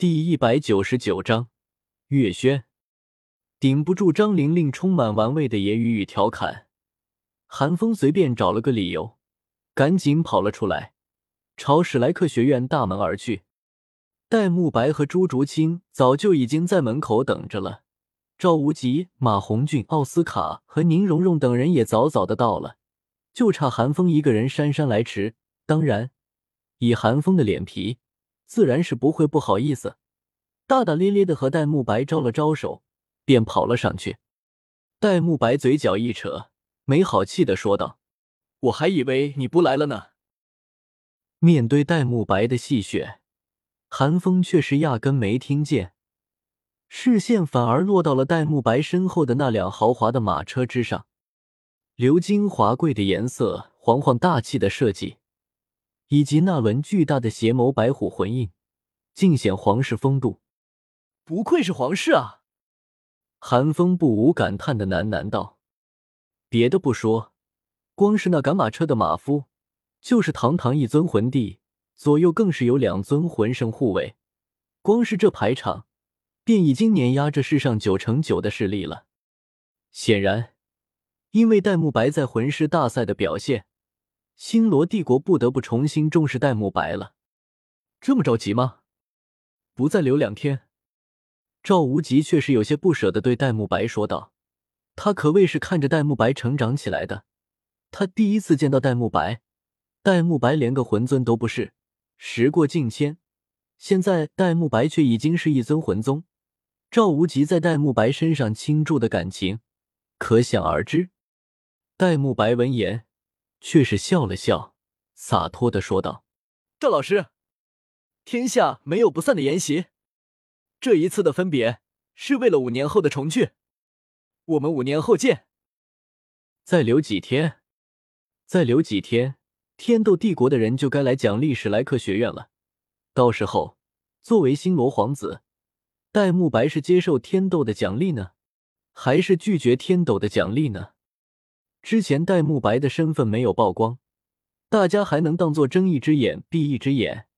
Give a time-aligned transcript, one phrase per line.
[0.00, 1.48] 第一百九十九章
[2.06, 2.66] 月轩。
[3.58, 6.68] 顶不住张玲玲充满玩味的言语与调侃，
[7.48, 9.18] 韩风随便找了个理由，
[9.74, 10.92] 赶紧跑了出来，
[11.56, 13.42] 朝史莱克学院大门而去。
[14.28, 17.82] 戴沐白和朱竹清早就已经在门口等着了，
[18.38, 22.76] 赵无极、马红俊、奥斯卡和宁荣荣等人也早早的到了，
[23.34, 25.34] 就差韩风一个人姗姗来迟。
[25.66, 26.12] 当然，
[26.78, 27.98] 以韩风的脸皮。
[28.48, 29.96] 自然是不会不好意思，
[30.66, 32.82] 大大咧咧的和戴沐白招了招手，
[33.26, 34.16] 便跑了上去。
[34.98, 36.50] 戴沐白嘴角一扯，
[36.86, 37.98] 没好气的说道
[38.60, 40.06] ：“我还以为你不来了呢。”
[41.38, 43.18] 面对戴沐白的戏谑，
[43.90, 45.92] 韩风却是压根没听见，
[46.88, 51.06] 视线反而落到了戴沐白身后的那辆豪华的马车之上，
[51.96, 55.18] 鎏金华贵的颜色，煌煌大气的设计。
[56.08, 58.50] 以及那轮巨大的邪眸白虎魂印，
[59.14, 60.40] 尽显皇室风度。
[61.24, 62.42] 不愧是皇室啊！
[63.38, 65.58] 韩风不无感叹的喃喃道
[66.48, 67.34] ：“别的不说，
[67.94, 69.44] 光是那赶马车的马夫，
[70.00, 71.60] 就是堂堂一尊魂帝，
[71.94, 74.16] 左右更是有两尊魂圣护卫。
[74.80, 75.86] 光是这排场，
[76.42, 79.04] 便已经碾压这世上九成九的势力了。
[79.90, 80.54] 显然，
[81.32, 83.66] 因为戴沐白在魂师大赛的表现。”
[84.38, 87.12] 星罗帝国不得不重新重视戴沐白了，
[88.00, 88.82] 这么着急吗？
[89.74, 90.60] 不再留两天？
[91.60, 94.32] 赵无极却是有些不舍的对戴沐白说道
[94.94, 97.24] ：“他可谓是看着戴沐白成长起来的，
[97.90, 99.40] 他第一次见到戴沐白，
[100.04, 101.72] 戴沐白连个魂尊都不是。
[102.16, 103.18] 时过境迁，
[103.76, 106.22] 现在戴沐白却已经是一尊魂宗，
[106.92, 109.58] 赵无极在戴沐白身上倾注的感情，
[110.16, 111.10] 可想而知。”
[111.98, 113.06] 戴沐白闻言。
[113.60, 114.74] 却是笑了笑，
[115.14, 116.24] 洒脱的说道
[116.78, 117.26] ：“赵老师，
[118.24, 119.86] 天下没有不散的筵席。
[120.80, 121.80] 这一次的分别
[122.14, 123.50] 是为了五年后的重聚。
[124.44, 125.46] 我们五年后见。
[126.64, 127.60] 再留几天，
[128.46, 129.36] 再留几天，
[129.76, 132.50] 天斗帝国的人就该来奖励史莱克学院了。
[133.12, 133.78] 到时候，
[134.22, 135.42] 作为星罗皇子，
[136.12, 138.32] 戴沐白是接受天斗的奖励呢，
[138.92, 140.90] 还是拒绝天斗的奖励呢？”
[141.88, 143.98] 之前戴沐白的身份没有曝光，
[144.68, 147.28] 大家还能当做睁一只眼闭一只眼。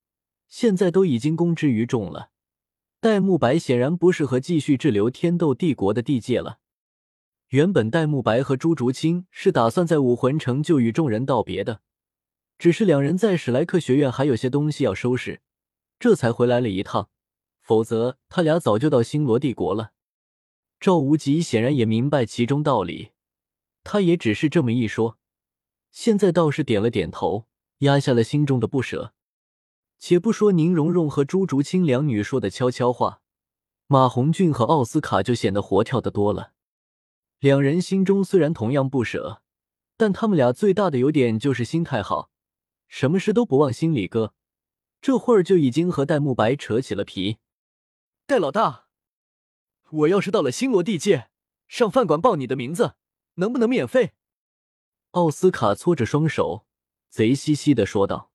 [0.48, 2.30] 现在都已经公之于众了，
[2.98, 6.58] 戴沐白显然不适合继续滞留天斗帝国的地界了。
[7.50, 11.82] 原本戴沐白和朱竹清是打算在武魂城就与众人道别的，
[12.58, 15.42] 只是两人在史莱克学院还有些东西要收拾，
[16.00, 17.08] 这才回来了一趟。
[17.60, 19.92] 否则他俩早就到星罗帝国了。
[20.80, 23.10] 赵无极显然也明白其中道理。
[23.82, 25.18] 他也只是这么一说，
[25.90, 27.46] 现在倒是点了点头，
[27.78, 29.14] 压下了心中的不舍。
[29.98, 33.20] 且不说宁荣荣和朱竹清两女说的悄悄话，
[33.86, 36.52] 马红俊和奥斯卡就显得活跳的多了。
[37.38, 39.42] 两人心中虽然同样不舍，
[39.96, 42.30] 但他们俩最大的优点就是心态好，
[42.88, 44.34] 什么事都不往心里搁。
[45.02, 47.38] 这会儿就已经和戴沐白扯起了皮。
[48.26, 48.86] 戴老大，
[49.90, 51.30] 我要是到了星罗地界，
[51.66, 52.96] 上饭馆报你的名字。
[53.40, 54.12] 能不能免费？
[55.12, 56.66] 奥斯卡搓着双手，
[57.08, 58.30] 贼兮兮的说道：“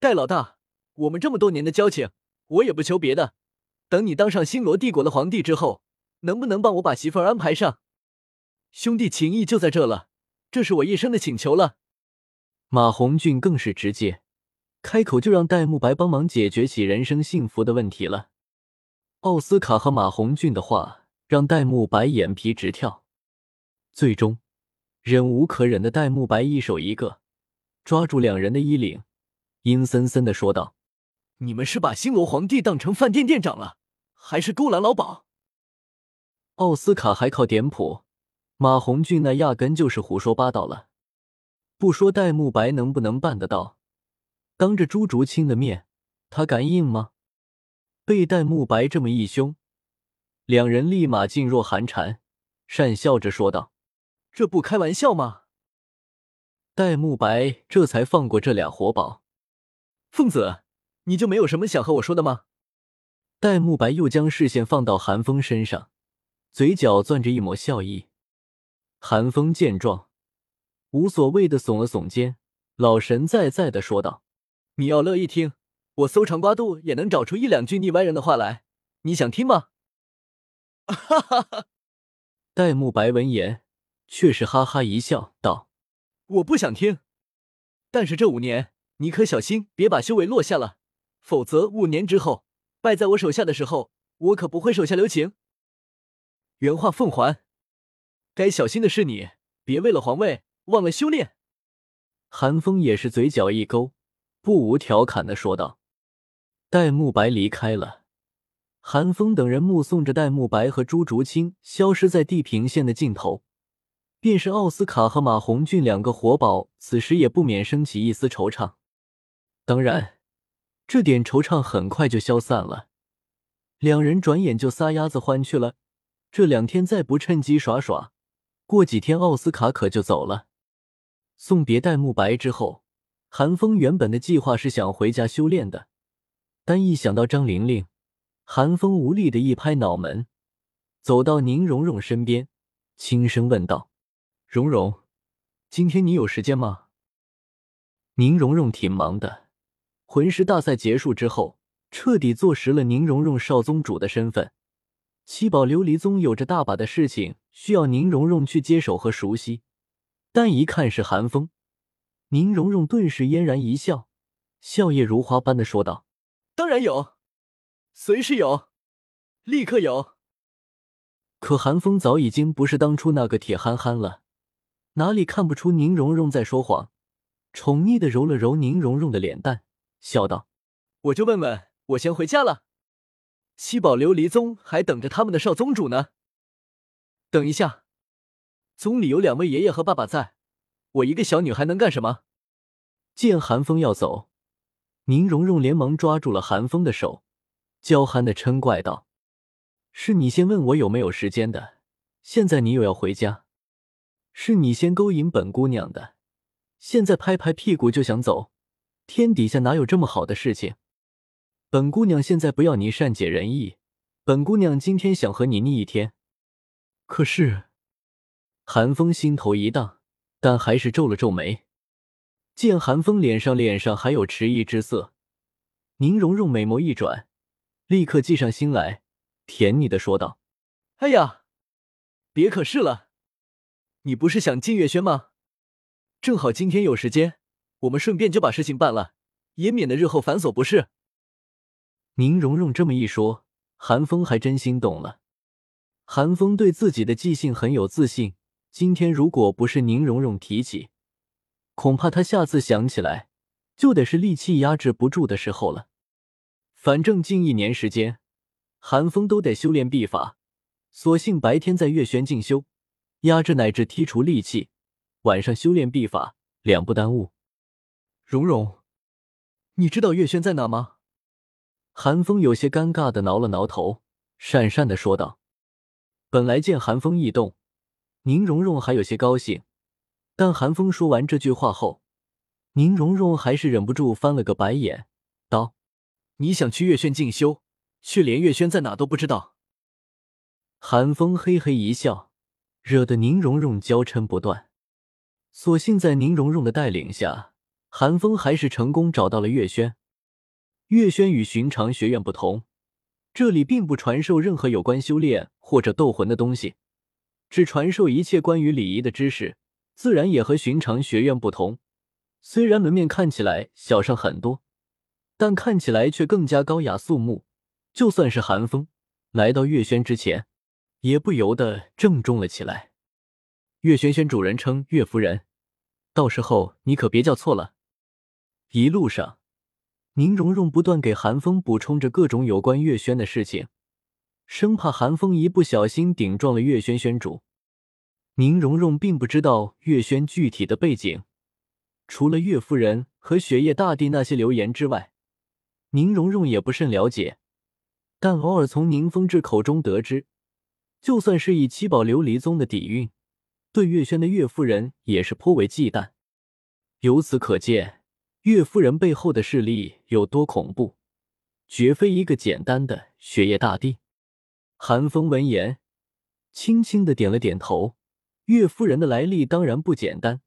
[0.00, 0.56] 戴老大，
[0.94, 2.10] 我们这么多年的交情，
[2.46, 3.34] 我也不求别的。
[3.88, 5.82] 等你当上星罗帝国的皇帝之后，
[6.20, 7.78] 能不能帮我把媳妇儿安排上？
[8.72, 10.08] 兄弟情谊就在这了，
[10.50, 11.76] 这是我一生的请求了。”
[12.70, 14.22] 马红俊更是直接，
[14.80, 18.30] 开口就让戴沐白帮忙解决起人生幸福的问题了。
[19.20, 23.03] 奥斯卡和马红俊的话让戴沐白眼皮直跳。
[23.94, 24.38] 最终，
[25.02, 27.20] 忍无可忍的戴沐白一手一个
[27.84, 29.04] 抓住两人的衣领，
[29.62, 30.74] 阴森森的说道
[31.38, 33.76] ：“你们是把星罗皇帝当成饭店店长了，
[34.12, 35.24] 还是勾栏老鸨？”
[36.56, 38.02] 奥斯卡还靠点谱，
[38.56, 40.88] 马红俊那压根就是胡说八道了。
[41.78, 43.78] 不说戴沐白能不能办得到，
[44.56, 45.86] 当着朱竹清的面，
[46.30, 47.10] 他敢应吗？
[48.04, 49.54] 被戴沐白这么一凶，
[50.46, 52.20] 两人立马噤若寒蝉，
[52.68, 53.70] 讪笑着说道。
[54.34, 55.42] 这不开玩笑吗？
[56.74, 59.22] 戴沐白这才放过这俩活宝。
[60.10, 60.64] 凤子，
[61.04, 62.42] 你就没有什么想和我说的吗？
[63.38, 65.90] 戴沐白又将视线放到韩风身上，
[66.52, 68.08] 嘴角攥着一抹笑意。
[68.98, 70.08] 韩风见状，
[70.90, 72.36] 无所谓的耸了耸肩，
[72.74, 74.24] 老神在在的说道
[74.76, 75.52] ：“你要乐意听，
[75.94, 78.64] 我搜肠刮肚也能找出一两句腻歪人的话来，
[79.02, 79.68] 你想听吗？”
[80.90, 81.66] 哈哈哈！
[82.52, 83.63] 戴沐白闻言。
[84.16, 85.68] 却是哈哈一笑，道
[86.38, 87.00] ：“我不想听，
[87.90, 90.76] 但是这五年你可小心别把修为落下了，
[91.20, 92.44] 否则五年之后
[92.80, 95.32] 败在我手下的时候，我可不会手下留情。
[96.58, 97.42] 原话奉还。
[98.36, 99.30] 该小心的是你，
[99.64, 101.34] 别为了皇位忘了修炼。
[102.28, 103.94] 韩风也是嘴角一勾，
[104.40, 105.80] 不无调侃的说道。
[106.70, 108.04] 戴沐白离开了，
[108.78, 113.42] 韩风等人目送着戴沐白和朱竹清消失在地平线的尽头，
[114.24, 118.72] 便是奥斯卡和马红俊两个活宝，此时也不免升起一丝惆怅。
[119.66, 120.14] 当然，
[120.86, 122.88] 这点惆怅很快就消散了，
[123.78, 125.74] 两人转眼就撒丫子欢去了。
[126.32, 128.12] 这两天再不趁机耍耍，
[128.64, 130.46] 过几天奥斯卡可就走了。
[131.36, 132.82] 送别戴沐白之后，
[133.28, 135.88] 韩风原本的计划是想回家修炼的。
[136.64, 137.84] 但一想到张玲玲，
[138.44, 140.26] 韩风无力的一拍脑门，
[141.02, 142.48] 走到宁荣荣身边，
[142.96, 143.90] 轻声问道
[144.54, 145.00] ：“蓉蓉，
[145.68, 146.84] 今天你有时间吗？”
[148.14, 149.48] 宁荣荣挺忙的，
[150.04, 151.58] 魂师大赛结束之后，
[151.90, 154.52] 彻底坐实了宁荣荣少宗主的身份。
[155.24, 159.62] 七宝琉璃宗有着大把的事情需要宁荣荣去接手和熟悉，
[160.30, 161.50] 但一看是韩风，
[162.28, 164.08] 宁荣荣顿时嫣然一笑，
[164.60, 166.06] 笑靥如花般的说道。
[166.54, 167.14] 当然有，
[167.92, 168.68] 随时有，
[169.42, 170.14] 立刻有。
[171.40, 174.22] 可寒风早已经不是当初那个铁憨憨了，
[174.94, 176.90] 哪里看不出宁荣荣在说谎？
[177.52, 179.62] 宠溺的揉了揉宁荣荣的脸蛋，
[180.00, 180.48] 笑道
[181.02, 182.62] ：“我就问问，我先回家了。
[183.56, 186.08] 七宝琉璃宗还等着他们的少宗主呢。
[187.30, 187.84] 等一下，
[188.76, 190.34] 宗里有两位爷爷和爸爸在，
[190.92, 192.20] 我一个小女孩能干什么？”
[193.14, 194.28] 见韩风要走。
[195.04, 197.22] 宁荣荣连忙抓住了韩风的手，
[197.80, 199.06] 娇憨的嗔怪道
[199.92, 201.78] ：“是你先问我有没有时间的，
[202.22, 203.43] 现在你又要回家；
[204.36, 206.16] 是你先勾引本姑娘的，
[206.80, 208.50] 现在拍拍屁股就想走。
[209.06, 210.74] 天底下哪有这么好的事情？
[211.70, 213.76] 本姑娘现在不要你善解人意，
[214.24, 216.12] 本姑娘今天想和你腻一天。
[217.06, 217.64] 可是……”
[218.66, 220.00] 韩风心头一荡，
[220.40, 221.64] 但还是皱了皱眉。
[222.56, 225.12] 见韩风脸上脸上还有迟疑之色，
[225.98, 227.28] 宁荣荣美眸一转，
[227.86, 229.02] 立刻计上心来，
[229.46, 230.40] 甜腻的说道
[230.98, 231.42] ：“哎呀，
[232.32, 233.03] 别可是了，
[234.06, 235.28] 你不是想进月轩吗？
[236.20, 237.38] 正好今天有时间，
[237.80, 239.14] 我们顺便就把事情办了，
[239.54, 240.88] 也免得日后繁琐不是。”
[242.16, 243.46] 宁荣荣这么一说，
[243.76, 245.20] 韩风还真心动了。
[246.04, 248.34] 韩风对自己的记性很有自信，
[248.70, 250.90] 今天如果不是宁荣荣提起。
[251.74, 253.30] 恐怕他下次想起来，
[253.74, 255.88] 就得是力气压制不住的时候了。
[256.74, 258.18] 反正近一年时间，
[258.78, 260.36] 韩风都得修炼秘法，
[260.92, 262.66] 索性白天在月轩进修，
[263.24, 264.68] 压制乃至剔除戾气，
[265.22, 267.32] 晚上修炼秘法，两不耽误。
[268.22, 268.80] 蓉蓉，
[269.76, 270.96] 你知道月轩在哪吗？
[271.94, 274.02] 韩风有些尴尬的挠了挠头，
[274.38, 275.38] 讪讪的说道。
[276.28, 277.56] 本来见韩风异动，
[278.24, 279.62] 宁荣荣还有些高兴。
[280.36, 282.02] 但韩风说完这句话后，
[282.72, 285.06] 宁荣荣还是忍不住翻了个白眼，
[285.48, 285.74] 道
[286.36, 287.62] ：“你想去月轩进修，
[288.02, 289.54] 却连月轩在哪都不知道。”
[290.78, 292.30] 韩风嘿嘿一笑，
[292.84, 294.68] 惹得宁荣荣娇嗔不断。
[295.50, 297.54] 所幸在宁荣荣的带领下，
[297.88, 299.96] 韩风还是成功找到了月轩。
[300.88, 302.64] 月轩与寻常学院不同，
[303.32, 306.74] 这里并不传授任何有关修炼或者斗魂的东西，
[307.48, 309.56] 只传授一切关于礼仪的知识。
[309.94, 311.78] 自然也和寻常学院不同，
[312.42, 314.60] 虽然门面看起来小上很多，
[315.38, 317.46] 但看起来却更加高雅肃穆。
[317.92, 318.88] 就算是寒风
[319.30, 320.46] 来到月轩之前，
[321.04, 322.90] 也不由得郑重了起来。
[323.82, 325.42] 月轩轩主人称月夫人，
[326.14, 327.74] 到时候你可别叫错了。
[328.70, 329.38] 一路上，
[330.14, 333.68] 宁荣荣不断给韩风补充着各种有关月轩的事情，
[334.46, 337.42] 生怕韩风一不小心顶撞了月轩轩主。
[338.36, 341.24] 宁荣荣并不知道月轩具体的背景，
[342.08, 345.12] 除了岳夫人和雪夜大帝那些流言之外，
[345.90, 347.36] 宁荣荣也不甚了解。
[348.18, 350.24] 但偶尔从宁风致口中得知，
[351.04, 353.10] 就算是以七宝琉璃宗的底蕴，
[353.72, 356.12] 对月轩的岳夫人也是颇为忌惮。
[357.00, 358.00] 由此可见，
[358.44, 360.96] 岳夫人背后的势力有多恐怖，
[361.68, 363.98] 绝非一个简单的雪夜大帝。
[364.78, 365.78] 韩风闻言，
[366.52, 367.96] 轻轻的点了点头。
[368.46, 370.40] 岳夫人的来历当然不简单，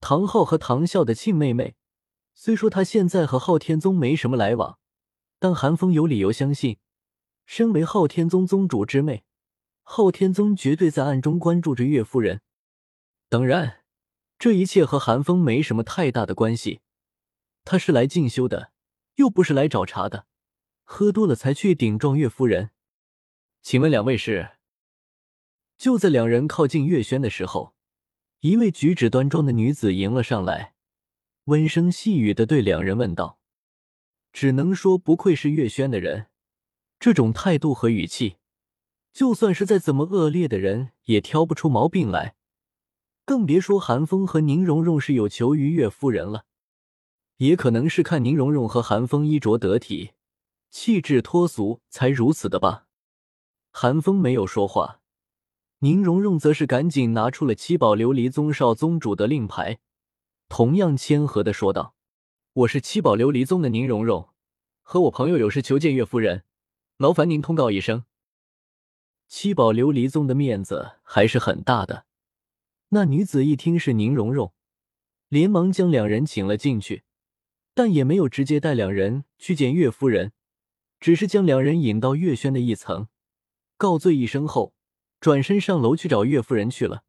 [0.00, 1.76] 唐昊和唐啸的亲妹妹。
[2.34, 4.80] 虽说她现在和昊天宗没什么来往，
[5.38, 6.78] 但韩风有理由相信，
[7.44, 9.22] 身为昊天宗宗主之妹，
[9.88, 12.40] 昊天宗绝对在暗中关注着岳夫人。
[13.28, 13.84] 当然，
[14.36, 16.80] 这一切和韩风没什么太大的关系。
[17.64, 18.72] 他是来进修的，
[19.14, 20.26] 又不是来找茬的。
[20.82, 22.70] 喝多了才去顶撞岳夫人。
[23.62, 24.56] 请问两位是？
[25.78, 27.76] 就在两人靠近月轩的时候，
[28.40, 30.74] 一位举止端庄的女子迎了上来，
[31.44, 33.38] 温声细语的对两人问道
[34.32, 36.26] ：“只能说不愧是月轩的人，
[36.98, 38.38] 这种态度和语气，
[39.16, 42.36] 就算是再怎么恶劣的人也挑不出毛病来。
[43.24, 46.44] 更别说韩风和宁荣荣是有求于岳夫人了。
[47.38, 50.10] 也可能是看宁荣荣和韩风衣着得体，
[50.70, 52.88] 气质脱俗，才如此的吧。”
[53.72, 55.00] 韩风没有说话。
[55.78, 59.78] 宁荣荣则是赶紧拿出了七宝琉璃宗少宗主的令牌，
[60.50, 61.94] 同样谦和的说道
[62.52, 64.28] ：“我是七宝琉璃宗的宁荣荣，
[64.82, 66.44] 和我朋友有事求见岳夫人，
[66.98, 68.04] 劳烦您通告一声。”
[69.28, 72.06] 七宝琉璃宗的面子还是很大的。
[72.90, 74.52] 那女子一听是宁荣荣，
[75.28, 77.04] 连忙将两人请了进去，
[77.74, 80.32] 但也没有直接带两人去见岳夫人，
[81.00, 83.08] 只是将两人引到岳轩的一层，
[83.76, 84.74] 告罪一声后。
[85.18, 87.02] 转身上楼去找岳夫人去了。